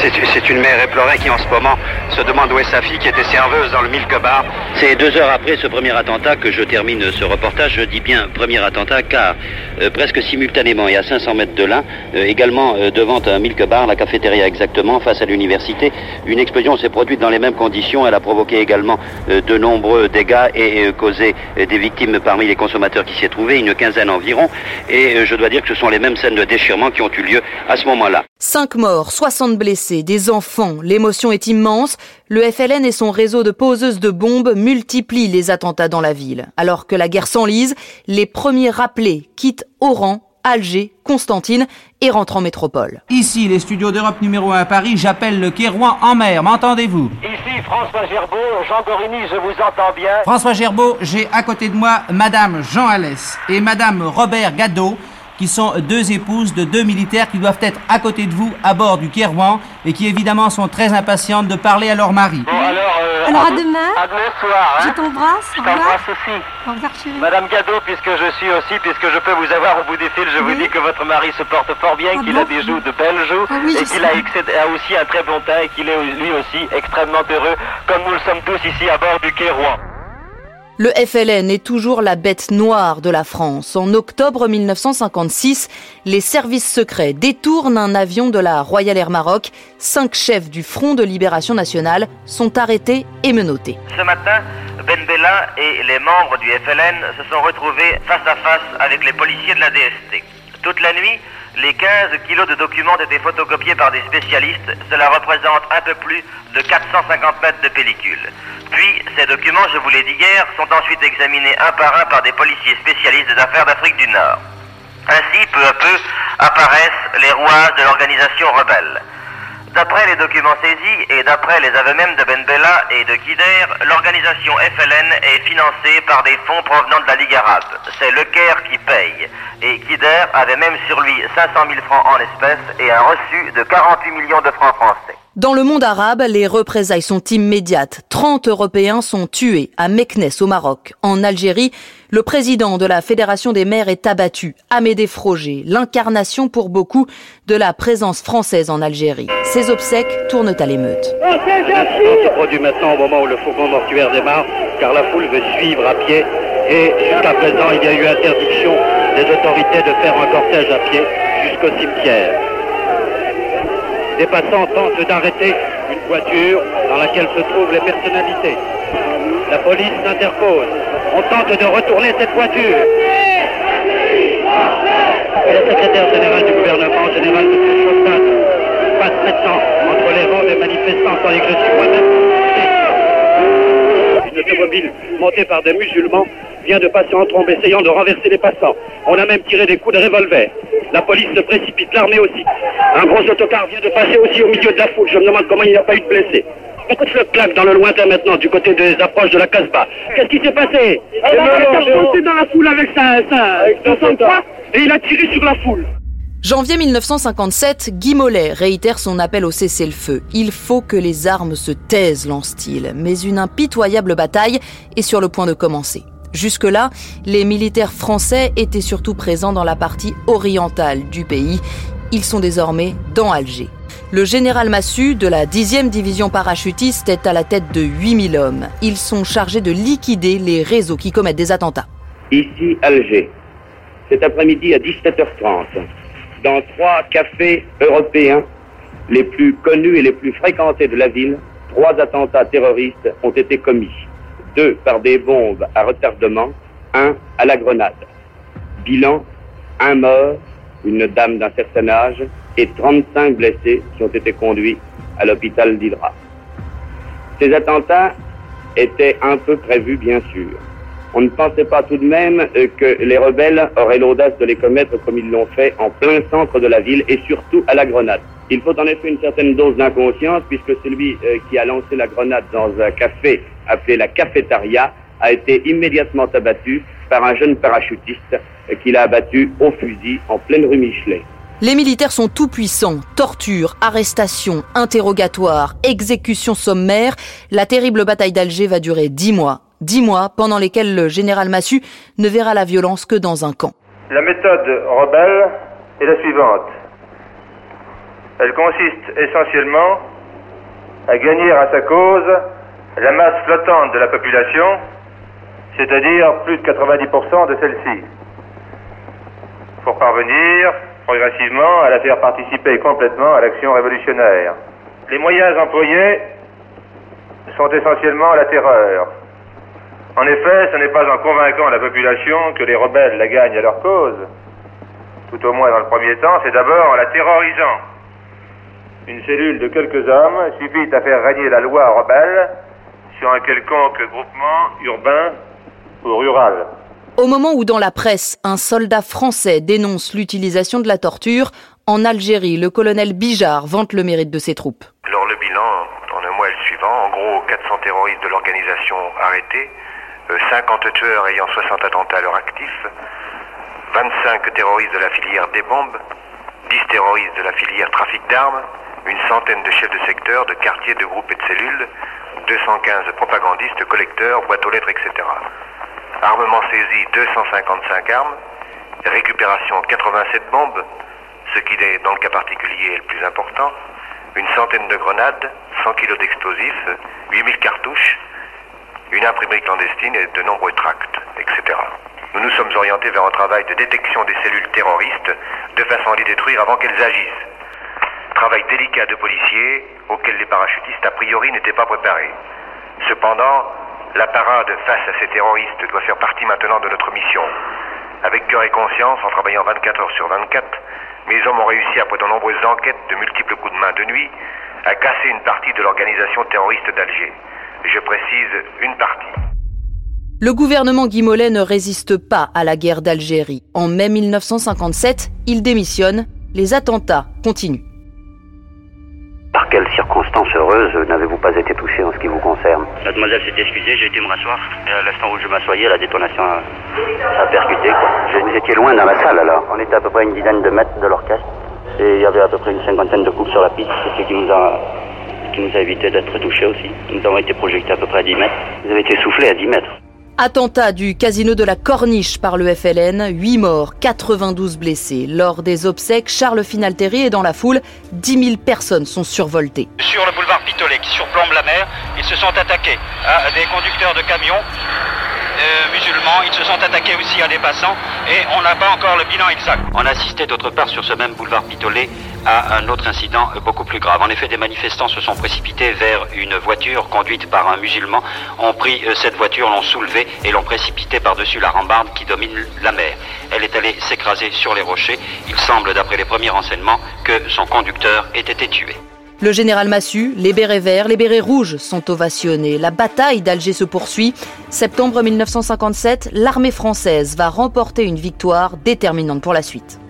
[0.00, 1.76] c'est une mère éplorée qui en ce moment
[2.10, 4.44] se demande où est sa fille qui était serveuse dans le Milk Bar.
[4.76, 7.72] C'est deux heures après ce premier attentat que je termine ce reportage.
[7.74, 9.34] Je dis bien premier attentat car
[9.80, 11.82] euh, presque simultanément et à 500 mètres de là,
[12.14, 15.92] euh, également euh, devant un Milk Bar, la cafétéria exactement, face à l'université,
[16.26, 18.06] une explosion s'est produite dans les mêmes conditions.
[18.06, 23.14] Elle a provoqué également de nombreux dégâts et causé des victimes parmi les consommateurs qui
[23.14, 24.48] s'y trouvé, une quinzaine environ.
[24.88, 27.22] Et je dois dire que ce sont les mêmes scènes de déchirement qui ont eu
[27.22, 28.24] lieu à ce moment-là.
[28.40, 31.96] Cinq morts, 60 blessés, des enfants, l'émotion est immense.
[32.28, 36.46] Le FLN et son réseau de poseuses de bombes multiplient les attentats dans la ville.
[36.56, 37.74] Alors que la guerre s'enlise,
[38.06, 41.66] les premiers rappelés quittent Oran, Alger, Constantine
[42.00, 43.02] et rentrent en métropole.
[43.10, 47.10] Ici, les studios d'Europe numéro 1 à Paris, j'appelle le Kérouan en mer, m'entendez-vous?
[47.24, 48.36] Ici François Gerbeau,
[48.68, 50.12] Jean Gorini, je vous entends bien.
[50.22, 54.96] François Gerbeau, j'ai à côté de moi Madame Jean Alès et Madame Robert Gadot,
[55.38, 58.74] qui sont deux épouses de deux militaires qui doivent être à côté de vous à
[58.74, 62.42] bord du Kérouan et qui évidemment sont très impatientes de parler à leur mari.
[62.44, 63.88] Bon, alors, euh, Alors, à demain.
[63.96, 64.78] À demain soir.
[64.82, 65.52] Je Hein t'embrasse.
[65.54, 65.76] Je au revoir.
[65.78, 66.36] t'embrasse aussi.
[66.66, 67.18] Au revoir, chérie.
[67.20, 70.26] Madame Gadot, puisque je suis aussi, puisque je peux vous avoir au bout des fils,
[70.36, 72.62] je vous dis que votre mari se porte fort bien, Ah qu'il bon a des
[72.62, 75.60] joues de belles joues, Ah oui, et je qu'il a aussi un très bon teint,
[75.62, 77.54] et qu'il est lui aussi extrêmement heureux,
[77.86, 79.76] comme nous le sommes tous ici à bord du quai Rouen.
[80.80, 83.74] Le FLN est toujours la bête noire de la France.
[83.74, 85.68] En octobre 1956,
[86.04, 89.50] les services secrets détournent un avion de la Royal Air Maroc.
[89.78, 93.76] Cinq chefs du Front de Libération Nationale sont arrêtés et menottés.
[93.96, 94.40] Ce matin,
[94.86, 99.12] Ben Bella et les membres du FLN se sont retrouvés face à face avec les
[99.14, 100.22] policiers de la DST.
[100.62, 101.18] Toute la nuit,
[101.58, 104.70] les 15 kilos de documents étaient photocopiés par des spécialistes.
[104.90, 106.22] Cela représente un peu plus
[106.54, 108.32] de 450 mètres de pellicule.
[108.70, 112.22] Puis, ces documents, je vous l'ai dit hier, sont ensuite examinés un par un par
[112.22, 114.38] des policiers spécialistes des affaires d'Afrique du Nord.
[115.08, 115.98] Ainsi, peu à peu,
[116.38, 119.02] apparaissent les rouages de l'organisation rebelle.
[119.78, 123.62] D'après les documents saisis et d'après les aveux même de Ben Bella et de Kider,
[123.86, 127.62] l'organisation FLN est financée par des fonds provenant de la Ligue arabe.
[127.96, 129.28] C'est le Caire qui paye.
[129.62, 133.62] Et Kider avait même sur lui 500 000 francs en espèces et un reçu de
[133.62, 135.16] 48 millions de francs français.
[135.36, 138.00] Dans le monde arabe, les représailles sont immédiates.
[138.08, 140.94] 30 Européens sont tués à Meknès au Maroc.
[141.04, 141.70] En Algérie,
[142.10, 144.54] le président de la Fédération des maires est abattu.
[144.70, 147.06] Amédée Froger, l'incarnation pour beaucoup
[147.46, 149.28] de la présence française en Algérie.
[149.44, 151.14] Ses obsèques tournent à l'émeute.
[151.20, 154.46] L'incident se produit maintenant au moment où le fourgon mortuaire démarre,
[154.80, 156.24] car la foule veut suivre à pied.
[156.70, 158.72] Et jusqu'à présent, il y a eu interdiction
[159.16, 161.02] des autorités de faire un cortège à pied
[161.44, 162.40] jusqu'au cimetière.
[164.18, 165.54] Des passants tentent d'arrêter
[166.08, 168.56] voiture dans laquelle se trouvent les personnalités.
[169.50, 170.66] La police s'interpose.
[171.14, 172.78] On tente de retourner cette voiture.
[175.46, 177.52] Le secrétaire général du gouvernement, général M.
[177.84, 178.18] Chautin,
[179.00, 182.08] passe maintenant entre les rangs des manifestants sans que je moi-même.
[184.32, 186.26] Une automobile montée par des musulmans
[186.64, 188.76] vient de passer en trombe essayant de renverser les passants.
[189.06, 190.50] On a même tiré des coups de revolver.
[190.92, 192.44] La police se précipite, l'armée aussi.
[192.96, 195.08] Un gros autocar vient de passer aussi au milieu de la foule.
[195.10, 196.44] Je me demande comment il n'y a pas eu de blessés.
[196.90, 199.86] Écoute le claque dans le lointain maintenant, du côté des approches de la Casbah.
[200.16, 201.00] Qu'est-ce qui s'est passé?
[201.14, 205.28] Il a monté dans la foule avec sa, sa, son sang-froid et il a tiré
[205.32, 205.84] sur la foule.
[206.40, 210.22] Janvier 1957, Guy Mollet réitère son appel au cessez-le-feu.
[210.32, 212.92] Il faut que les armes se taisent, lance-t-il.
[212.94, 214.60] Mais une impitoyable bataille
[214.96, 216.04] est sur le point de commencer.
[216.32, 216.90] Jusque-là,
[217.24, 221.60] les militaires français étaient surtout présents dans la partie orientale du pays.
[222.12, 223.68] Ils sont désormais dans Alger.
[224.12, 228.68] Le général Massu de la 10e division parachutiste est à la tête de 8000 hommes.
[228.82, 231.86] Ils sont chargés de liquider les réseaux qui commettent des attentats.
[232.30, 233.30] Ici Alger,
[234.08, 235.66] cet après-midi à 17h30,
[236.44, 238.42] dans trois cafés européens
[239.10, 241.38] les plus connus et les plus fréquentés de la ville,
[241.70, 243.90] trois attentats terroristes ont été commis.
[244.56, 246.50] Deux par des bombes à retardement,
[246.94, 247.94] un à la grenade.
[248.84, 249.24] Bilan,
[249.80, 250.36] un mort,
[250.84, 252.22] une dame d'un certain âge,
[252.56, 254.78] et 35 blessés qui ont été conduits
[255.18, 256.12] à l'hôpital d'Hydra.
[257.40, 258.14] Ces attentats
[258.76, 260.48] étaient un peu prévus, bien sûr.
[261.14, 264.56] On ne pensait pas tout de même euh, que les rebelles auraient l'audace de les
[264.56, 267.86] commettre comme ils l'ont fait en plein centre de la ville et surtout à la
[267.86, 268.20] grenade.
[268.50, 272.06] Il faut en effet une certaine dose d'inconscience puisque celui euh, qui a lancé la
[272.06, 278.32] grenade dans un café appelé la cafétéria a été immédiatement abattu par un jeune parachutiste
[278.32, 281.22] euh, qui l'a abattu au fusil en pleine rue Michelet.
[281.60, 283.00] Les militaires sont tout puissants.
[283.16, 287.16] Torture, arrestation, interrogatoire, exécution sommaire.
[287.50, 289.62] La terrible bataille d'Alger va durer dix mois.
[289.80, 291.82] Dix mois pendant lesquels le général Massu
[292.16, 293.72] ne verra la violence que dans un camp.
[294.10, 294.66] La méthode
[295.00, 295.50] rebelle
[296.00, 296.77] est la suivante.
[298.40, 300.00] Elle consiste essentiellement
[301.08, 302.38] à gagner à sa cause
[302.96, 304.78] la masse flottante de la population,
[305.76, 308.04] c'est-à-dire plus de 90% de celle-ci.
[309.84, 310.72] Pour parvenir
[311.06, 314.54] progressivement à la faire participer complètement à l'action révolutionnaire.
[315.10, 316.20] Les moyens employés
[317.56, 319.08] sont essentiellement la terreur.
[320.16, 323.62] En effet, ce n'est pas en convainquant la population que les rebelles la gagnent à
[323.62, 324.18] leur cause.
[325.30, 327.78] Tout au moins dans le premier temps, c'est d'abord en la terrorisant.
[329.08, 332.50] Une cellule de quelques hommes suffit à faire régner la loi rebelle
[333.18, 335.32] sur un quelconque groupement urbain
[336.04, 336.66] ou rural.
[337.16, 341.50] Au moment où dans la presse, un soldat français dénonce l'utilisation de la torture,
[341.86, 344.84] en Algérie, le colonel Bijard vante le mérite de ses troupes.
[345.04, 345.68] Alors le bilan,
[346.14, 349.70] en un mois et le suivant, en gros 400 terroristes de l'organisation arrêtés,
[350.50, 352.86] 50 euh, tueurs ayant 60 attentats à leur actif,
[353.94, 355.96] 25 terroristes de la filière des bombes,
[356.70, 358.60] 10 terroristes de la filière trafic d'armes,
[359.06, 361.88] une centaine de chefs de secteur, de quartiers, de groupes et de cellules,
[362.46, 365.10] 215 propagandistes, collecteurs, boîtes aux lettres, etc.
[366.22, 368.34] Armement saisi 255 armes,
[369.04, 370.84] récupération 87 bombes,
[371.54, 373.72] ce qui est dans le cas particulier le plus important,
[374.36, 375.50] une centaine de grenades,
[375.84, 376.88] 100 kg d'explosifs,
[377.32, 378.18] 8000 cartouches,
[379.12, 381.78] une imprimerie clandestine et de nombreux tracts, etc.
[382.34, 385.36] Nous nous sommes orientés vers un travail de détection des cellules terroristes
[385.76, 387.47] de façon à les détruire avant qu'elles agissent.
[388.38, 392.30] Travail délicat de policiers auquel les parachutistes a priori n'étaient pas préparés.
[393.08, 393.66] Cependant,
[394.14, 397.42] la parade face à ces terroristes doit faire partie maintenant de notre mission.
[398.22, 400.64] Avec cœur et conscience, en travaillant 24 heures sur 24,
[401.26, 404.30] mes hommes ont réussi, après de nombreuses enquêtes, de multiples coups de main de nuit,
[404.84, 407.32] à casser une partie de l'organisation terroriste d'Alger.
[407.92, 409.34] Je précise une partie.
[410.40, 413.64] Le gouvernement Guy Mollet ne résiste pas à la guerre d'Algérie.
[413.74, 416.26] En mai 1957, il démissionne.
[416.54, 417.87] Les attentats continuent.
[420.54, 424.06] Heureuses n'avez-vous pas été touché en ce qui vous concerne La demoiselle s'est excusée, j'ai
[424.06, 424.58] été me rasseoir.
[424.86, 426.62] Et à l'instant où je m'assoyais, la détonation a,
[427.42, 427.88] a percuté.
[427.88, 428.40] Quoi.
[428.42, 430.70] Vous étiez loin dans la salle alors On était à peu près une dizaine de
[430.70, 431.44] mètres de l'orchestre.
[431.98, 434.22] Et il y avait à peu près une cinquantaine de coupes sur la piste, ce
[434.22, 434.80] qui nous a,
[435.52, 436.90] qui nous a évité d'être touchés aussi.
[437.10, 438.54] Nous avons été projetés à peu près à 10 mètres.
[438.84, 439.90] Vous avez été soufflé à 10 mètres
[440.40, 445.26] Attentat du casino de la Corniche par le FLN, 8 morts, 92 blessés.
[445.26, 447.80] Lors des obsèques, Charles Finalteri est dans la foule.
[448.12, 449.88] 10 000 personnes sont survoltées.
[449.98, 454.14] Sur le boulevard Pitolet qui surplombe la mer, ils se sont attaqués à des conducteurs
[454.14, 454.62] de camions
[455.58, 456.42] euh, musulmans.
[456.46, 457.96] Ils se sont attaqués aussi à des passants
[458.28, 459.80] et on n'a pas encore le bilan exact.
[459.94, 462.08] On a assisté d'autre part sur ce même boulevard Pitolet
[462.46, 464.22] à un autre incident beaucoup plus grave.
[464.22, 468.22] En effet, des manifestants se sont précipités vers une voiture conduite par un musulman,
[468.58, 472.66] ont pris euh, cette voiture, l'ont soulevée et l'ont précipitée par-dessus la rambarde qui domine
[472.82, 473.16] la mer.
[473.50, 475.18] Elle est allée s'écraser sur les rochers.
[475.48, 478.96] Il semble, d'après les premiers renseignements, que son conducteur ait été tué.
[479.40, 482.76] Le général Massu, les bérets verts, les bérets rouges sont ovationnés.
[482.76, 484.34] La bataille d'Alger se poursuit.
[484.68, 490.00] Septembre 1957, l'armée française va remporter une victoire déterminante pour la suite.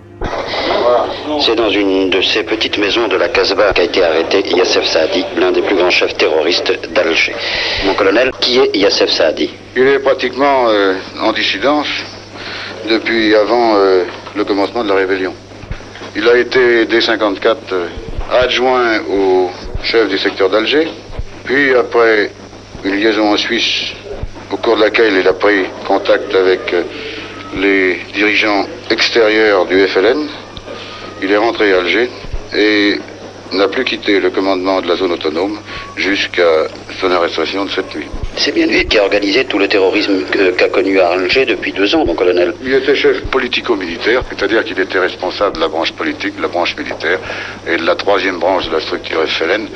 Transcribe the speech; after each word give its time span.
C'est 1.43 1.57
dans 1.57 1.69
une 1.69 2.09
de 2.09 2.23
ces 2.23 2.43
petites 2.43 2.79
maisons 2.79 3.07
de 3.07 3.17
la 3.17 3.29
Casbah 3.29 3.75
qu'a 3.75 3.83
été 3.83 4.03
arrêté 4.03 4.43
Yassef 4.57 4.87
Saadi, 4.87 5.23
l'un 5.37 5.53
des 5.53 5.61
plus 5.61 5.77
grands 5.77 5.91
chefs 5.91 6.17
terroristes 6.17 6.73
d'Alger. 6.95 7.35
Mon 7.85 7.93
colonel, 7.93 8.31
qui 8.41 8.59
est 8.59 8.75
Yassef 8.75 9.11
Saadi? 9.11 9.51
Il 9.77 9.87
est 9.87 9.99
pratiquement 9.99 10.69
euh, 10.69 10.95
en 11.21 11.33
dissidence 11.33 11.89
depuis 12.89 13.35
avant 13.35 13.75
euh, 13.77 14.05
le 14.35 14.45
commencement 14.45 14.83
de 14.83 14.89
la 14.89 14.95
rébellion. 14.95 15.35
Il 16.17 16.27
a 16.27 16.39
été 16.39 16.87
dès 16.87 17.03
54 17.03 17.59
euh, 17.73 17.87
adjoint 18.31 19.01
au 19.11 19.51
chef 19.83 20.09
du 20.09 20.19
secteur 20.19 20.51
d'Alger, 20.51 20.89
puis 21.45 21.75
après 21.75 22.31
une 22.85 22.97
liaison 22.97 23.33
en 23.33 23.37
Suisse 23.37 23.93
au 24.51 24.57
cours 24.57 24.77
de 24.77 24.83
laquelle 24.83 25.15
il 25.21 25.29
a 25.29 25.33
pris 25.33 25.67
contact 25.87 26.35
avec 26.35 26.73
euh, 26.73 26.83
les 27.57 28.01
dirigeants 28.15 28.67
extérieurs 28.91 29.67
du 29.67 29.87
FLN, 29.87 30.27
il 31.23 31.31
est 31.31 31.37
rentré 31.37 31.73
à 31.73 31.79
Alger 31.79 32.09
et 32.57 32.99
n'a 33.53 33.69
plus 33.69 33.85
quitté 33.85 34.21
le 34.21 34.31
commandement 34.31 34.81
de 34.81 34.89
la 34.89 34.97
zone 34.97 35.13
autonome 35.13 35.59
jusqu'à 35.97 36.69
son 37.01 37.11
arrestation 37.11 37.65
de 37.65 37.71
cette 37.71 37.95
nuit. 37.95 38.09
C'est 38.39 38.53
bien 38.53 38.67
lui 38.67 38.87
qui 38.87 38.97
a 38.99 39.03
organisé 39.03 39.45
tout 39.45 39.59
le 39.59 39.67
terrorisme 39.67 40.23
qu'a 40.57 40.69
connu 40.69 41.01
à 41.01 41.09
Alger 41.09 41.45
depuis 41.45 41.73
deux 41.73 41.93
ans, 41.97 42.07
mon 42.07 42.15
colonel. 42.15 42.55
Il 42.63 42.73
était 42.73 42.95
chef 42.95 43.21
politico-militaire, 43.23 44.23
c'est-à-dire 44.29 44.65
qu'il 44.65 44.79
était 44.79 45.01
responsable 45.01 45.57
de 45.57 45.61
la 45.61 45.67
branche 45.67 45.93
politique, 45.93 46.37
de 46.37 46.43
la 46.43 46.49
branche 46.49 46.77
militaire 46.77 47.19
et 47.67 47.77
de 47.77 47.85
la 47.85 47.97
troisième 47.97 48.39
branche 48.39 48.69
de 48.69 48.75
la 48.75 48.81
structure 48.81 49.27
FLN, 49.27 49.67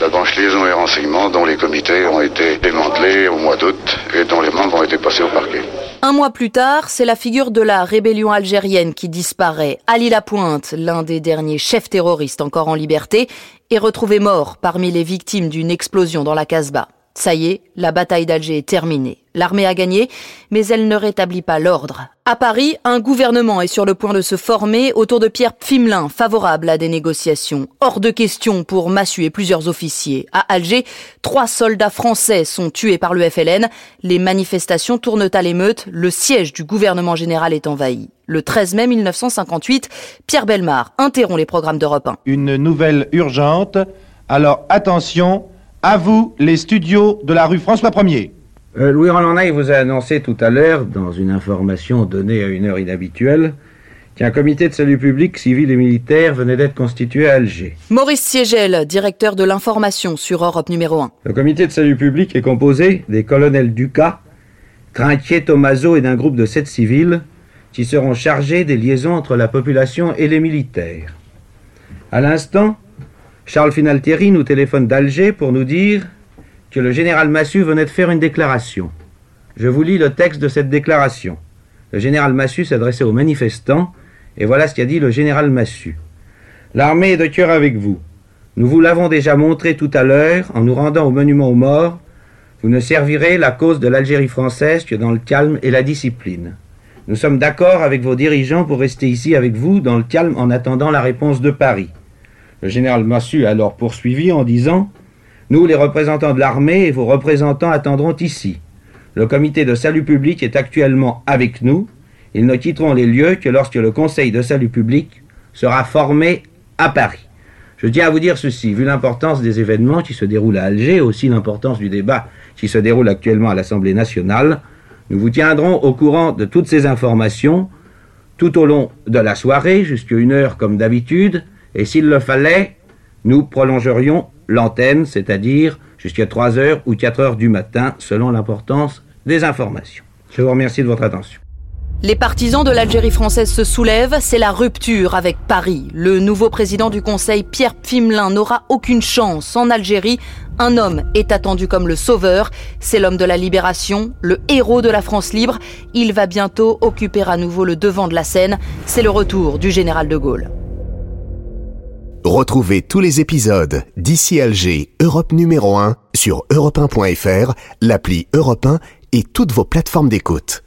la 0.00 0.08
branche 0.08 0.34
liaison 0.34 0.66
et 0.66 0.72
renseignement, 0.72 1.30
dont 1.30 1.44
les 1.44 1.56
comités 1.56 2.04
ont 2.06 2.20
été 2.20 2.56
démantelés 2.56 3.28
au 3.28 3.36
mois 3.36 3.56
d'août 3.56 3.96
et 4.18 4.24
dont 4.24 4.40
les 4.40 4.50
membres 4.50 4.78
ont 4.78 4.82
été 4.82 4.98
passés 4.98 5.22
au 5.22 5.28
parquet. 5.28 5.62
Un 6.02 6.12
mois 6.12 6.30
plus 6.30 6.50
tard, 6.50 6.90
c'est 6.90 7.04
la 7.04 7.14
figure 7.14 7.52
de 7.52 7.62
la 7.62 7.84
rébellion 7.84 8.32
algérienne 8.32 8.92
qui 8.92 9.08
disparaît. 9.08 9.78
Ali 9.86 10.10
Lapointe, 10.10 10.74
l'un 10.76 11.04
des 11.04 11.20
derniers 11.20 11.58
chefs 11.58 11.88
terroristes 11.88 12.40
encore 12.40 12.66
en 12.66 12.74
liberté, 12.74 13.28
est 13.70 13.78
retrouvé 13.78 14.18
mort 14.18 14.56
parmi 14.56 14.90
les 14.90 15.04
victimes 15.04 15.48
d'une 15.48 15.70
explosion 15.70 16.24
dans 16.24 16.34
la 16.34 16.44
Casbah. 16.44 16.88
Ça 17.16 17.32
y 17.32 17.46
est, 17.46 17.60
la 17.76 17.92
bataille 17.92 18.26
d'Alger 18.26 18.58
est 18.58 18.66
terminée. 18.66 19.18
L'armée 19.36 19.66
a 19.66 19.74
gagné, 19.74 20.10
mais 20.50 20.66
elle 20.66 20.88
ne 20.88 20.96
rétablit 20.96 21.42
pas 21.42 21.60
l'ordre. 21.60 22.08
À 22.24 22.34
Paris, 22.34 22.76
un 22.82 22.98
gouvernement 22.98 23.60
est 23.60 23.68
sur 23.68 23.84
le 23.84 23.94
point 23.94 24.12
de 24.12 24.20
se 24.20 24.36
former 24.36 24.92
autour 24.94 25.20
de 25.20 25.28
Pierre 25.28 25.52
Pfimelin, 25.52 26.08
favorable 26.08 26.68
à 26.68 26.76
des 26.76 26.88
négociations. 26.88 27.68
Hors 27.80 28.00
de 28.00 28.10
question 28.10 28.64
pour 28.64 28.90
Massu 28.90 29.22
et 29.22 29.30
plusieurs 29.30 29.68
officiers. 29.68 30.26
À 30.32 30.40
Alger, 30.52 30.84
trois 31.22 31.46
soldats 31.46 31.90
français 31.90 32.44
sont 32.44 32.70
tués 32.70 32.98
par 32.98 33.14
le 33.14 33.30
FLN. 33.30 33.68
Les 34.02 34.18
manifestations 34.18 34.98
tournent 34.98 35.30
à 35.32 35.42
l'émeute. 35.42 35.86
Le 35.90 36.10
siège 36.10 36.52
du 36.52 36.64
gouvernement 36.64 37.14
général 37.14 37.52
est 37.52 37.68
envahi. 37.68 38.08
Le 38.26 38.42
13 38.42 38.74
mai 38.74 38.86
1958, 38.88 39.88
Pierre 40.26 40.46
Belmar 40.46 40.92
interrompt 40.98 41.38
les 41.38 41.46
programmes 41.46 41.78
d'Europe 41.78 42.08
1. 42.08 42.16
Une 42.26 42.56
nouvelle 42.56 43.08
urgente. 43.12 43.78
Alors 44.28 44.64
attention, 44.68 45.44
à 45.86 45.98
vous 45.98 46.34
les 46.38 46.56
studios 46.56 47.20
de 47.24 47.34
la 47.34 47.46
rue 47.46 47.58
François 47.58 47.90
1er. 47.90 48.30
Euh, 48.78 48.90
Louis 48.90 49.10
Roland 49.10 49.34
Naï 49.34 49.50
vous 49.50 49.70
a 49.70 49.74
annoncé 49.74 50.20
tout 50.20 50.36
à 50.40 50.48
l'heure, 50.48 50.86
dans 50.86 51.12
une 51.12 51.30
information 51.30 52.06
donnée 52.06 52.42
à 52.42 52.46
une 52.46 52.64
heure 52.64 52.78
inhabituelle, 52.78 53.52
qu'un 54.16 54.30
comité 54.30 54.70
de 54.70 54.72
salut 54.72 54.96
public, 54.96 55.36
civil 55.36 55.70
et 55.70 55.76
militaire 55.76 56.34
venait 56.34 56.56
d'être 56.56 56.74
constitué 56.74 57.28
à 57.28 57.34
Alger. 57.34 57.76
Maurice 57.90 58.22
Siegel, 58.22 58.86
directeur 58.86 59.36
de 59.36 59.44
l'information 59.44 60.16
sur 60.16 60.42
Europe 60.42 60.70
numéro 60.70 61.02
1. 61.02 61.10
Le 61.24 61.34
comité 61.34 61.66
de 61.66 61.72
salut 61.72 61.96
public 61.96 62.34
est 62.34 62.40
composé 62.40 63.04
des 63.10 63.24
colonels 63.24 63.74
Ducas, 63.74 64.20
Trinquier, 64.94 65.44
Tomaso 65.44 65.96
et 65.96 66.00
d'un 66.00 66.14
groupe 66.14 66.36
de 66.36 66.46
sept 66.46 66.66
civils 66.66 67.20
qui 67.72 67.84
seront 67.84 68.14
chargés 68.14 68.64
des 68.64 68.78
liaisons 68.78 69.12
entre 69.12 69.36
la 69.36 69.48
population 69.48 70.14
et 70.16 70.28
les 70.28 70.40
militaires. 70.40 71.14
À 72.10 72.22
l'instant, 72.22 72.78
Charles 73.46 73.72
Finaltieri 73.72 74.30
nous 74.30 74.42
téléphone 74.42 74.86
d'Alger 74.86 75.32
pour 75.32 75.52
nous 75.52 75.64
dire 75.64 76.06
que 76.70 76.80
le 76.80 76.92
général 76.92 77.28
Massu 77.28 77.62
venait 77.62 77.84
de 77.84 77.90
faire 77.90 78.10
une 78.10 78.18
déclaration. 78.18 78.90
Je 79.56 79.68
vous 79.68 79.82
lis 79.82 79.98
le 79.98 80.10
texte 80.10 80.40
de 80.40 80.48
cette 80.48 80.70
déclaration. 80.70 81.36
Le 81.92 81.98
général 81.98 82.32
Massu 82.32 82.64
s'adressait 82.64 83.04
aux 83.04 83.12
manifestants, 83.12 83.92
et 84.38 84.46
voilà 84.46 84.66
ce 84.66 84.74
qu'a 84.74 84.86
dit 84.86 84.98
le 84.98 85.10
général 85.10 85.50
Massu. 85.50 85.98
L'armée 86.74 87.12
est 87.12 87.16
de 87.18 87.26
cœur 87.26 87.50
avec 87.50 87.76
vous. 87.76 88.00
Nous 88.56 88.66
vous 88.66 88.80
l'avons 88.80 89.08
déjà 89.08 89.36
montré 89.36 89.76
tout 89.76 89.90
à 89.92 90.04
l'heure 90.04 90.50
en 90.54 90.62
nous 90.62 90.74
rendant 90.74 91.04
au 91.04 91.10
monument 91.10 91.50
aux 91.50 91.54
morts. 91.54 92.00
Vous 92.62 92.70
ne 92.70 92.80
servirez 92.80 93.36
la 93.36 93.50
cause 93.50 93.78
de 93.78 93.88
l'Algérie 93.88 94.28
française 94.28 94.86
que 94.86 94.94
dans 94.94 95.12
le 95.12 95.18
calme 95.18 95.58
et 95.62 95.70
la 95.70 95.82
discipline. 95.82 96.56
Nous 97.08 97.16
sommes 97.16 97.38
d'accord 97.38 97.82
avec 97.82 98.00
vos 98.00 98.14
dirigeants 98.14 98.64
pour 98.64 98.80
rester 98.80 99.06
ici 99.06 99.36
avec 99.36 99.54
vous 99.54 99.80
dans 99.80 99.98
le 99.98 100.02
calme 100.02 100.34
en 100.38 100.48
attendant 100.48 100.90
la 100.90 101.02
réponse 101.02 101.42
de 101.42 101.50
Paris. 101.50 101.90
Le 102.64 102.70
général 102.70 103.04
Massu 103.04 103.44
a 103.44 103.50
alors 103.50 103.76
poursuivi 103.76 104.32
en 104.32 104.42
disant 104.42 104.90
Nous, 105.50 105.66
les 105.66 105.74
représentants 105.74 106.32
de 106.32 106.40
l'armée 106.40 106.86
et 106.86 106.92
vos 106.92 107.04
représentants 107.04 107.70
attendront 107.70 108.16
ici. 108.16 108.58
Le 109.14 109.26
comité 109.26 109.66
de 109.66 109.74
salut 109.74 110.02
public 110.02 110.42
est 110.42 110.56
actuellement 110.56 111.22
avec 111.26 111.60
nous. 111.60 111.86
Ils 112.32 112.46
ne 112.46 112.56
quitteront 112.56 112.94
les 112.94 113.04
lieux 113.06 113.34
que 113.34 113.50
lorsque 113.50 113.74
le 113.74 113.90
conseil 113.90 114.32
de 114.32 114.40
salut 114.40 114.70
public 114.70 115.22
sera 115.52 115.84
formé 115.84 116.42
à 116.78 116.88
Paris. 116.88 117.28
Je 117.76 117.86
tiens 117.86 118.06
à 118.06 118.10
vous 118.10 118.18
dire 118.18 118.38
ceci, 118.38 118.72
vu 118.72 118.84
l'importance 118.84 119.42
des 119.42 119.60
événements 119.60 120.00
qui 120.00 120.14
se 120.14 120.24
déroulent 120.24 120.56
à 120.56 120.64
Alger, 120.64 121.02
aussi 121.02 121.28
l'importance 121.28 121.78
du 121.78 121.90
débat 121.90 122.28
qui 122.56 122.68
se 122.68 122.78
déroule 122.78 123.10
actuellement 123.10 123.50
à 123.50 123.54
l'Assemblée 123.54 123.92
nationale, 123.92 124.62
nous 125.10 125.18
vous 125.18 125.28
tiendrons 125.28 125.74
au 125.74 125.92
courant 125.92 126.32
de 126.32 126.46
toutes 126.46 126.68
ces 126.68 126.86
informations 126.86 127.68
tout 128.38 128.56
au 128.58 128.64
long 128.64 128.90
de 129.06 129.18
la 129.18 129.34
soirée, 129.34 129.84
jusqu'à 129.84 130.16
une 130.16 130.32
heure 130.32 130.56
comme 130.56 130.78
d'habitude, 130.78 131.44
et 131.74 131.84
s'il 131.84 132.06
le 132.06 132.20
fallait, 132.20 132.76
nous 133.24 133.44
prolongerions 133.44 134.26
l'antenne, 134.48 135.06
c'est-à-dire 135.06 135.78
jusqu'à 135.98 136.26
3 136.26 136.58
heures 136.58 136.82
ou 136.86 136.94
4 136.94 137.20
heures 137.20 137.36
du 137.36 137.48
matin, 137.48 137.94
selon 137.98 138.30
l'importance 138.30 139.02
des 139.26 139.44
informations. 139.44 140.04
Je 140.30 140.42
vous 140.42 140.50
remercie 140.50 140.82
de 140.82 140.86
votre 140.86 141.02
attention. 141.02 141.40
Les 142.02 142.16
partisans 142.16 142.64
de 142.64 142.70
l'Algérie 142.70 143.10
française 143.10 143.50
se 143.50 143.64
soulèvent, 143.64 144.18
c'est 144.20 144.36
la 144.36 144.50
rupture 144.50 145.14
avec 145.14 145.38
Paris. 145.48 145.88
Le 145.94 146.18
nouveau 146.18 146.50
président 146.50 146.90
du 146.90 147.00
Conseil, 147.00 147.44
Pierre 147.44 147.74
Pfimelin, 147.74 148.28
n'aura 148.28 148.64
aucune 148.68 149.00
chance 149.00 149.56
en 149.56 149.70
Algérie. 149.70 150.18
Un 150.58 150.76
homme 150.76 151.04
est 151.14 151.32
attendu 151.32 151.66
comme 151.66 151.88
le 151.88 151.96
sauveur, 151.96 152.50
c'est 152.78 152.98
l'homme 152.98 153.16
de 153.16 153.24
la 153.24 153.38
libération, 153.38 154.12
le 154.20 154.38
héros 154.48 154.82
de 154.82 154.90
la 154.90 155.00
France 155.00 155.32
libre. 155.32 155.58
Il 155.94 156.12
va 156.12 156.26
bientôt 156.26 156.76
occuper 156.82 157.22
à 157.22 157.38
nouveau 157.38 157.64
le 157.64 157.74
devant 157.74 158.06
de 158.06 158.14
la 158.14 158.24
scène, 158.24 158.58
c'est 158.84 159.02
le 159.02 159.10
retour 159.10 159.58
du 159.58 159.70
général 159.70 160.06
de 160.06 160.18
Gaulle. 160.18 160.50
Retrouvez 162.24 162.80
tous 162.80 163.00
les 163.00 163.20
épisodes 163.20 163.82
d'ici 163.98 164.40
Alger, 164.40 164.88
Europe 164.98 165.32
numéro 165.32 165.76
1 165.76 165.96
sur 166.14 166.46
europe1.fr, 166.50 167.52
l'appli 167.82 168.28
Europe 168.32 168.64
1 168.64 168.78
et 169.12 169.24
toutes 169.24 169.52
vos 169.52 169.66
plateformes 169.66 170.08
d'écoute. 170.08 170.63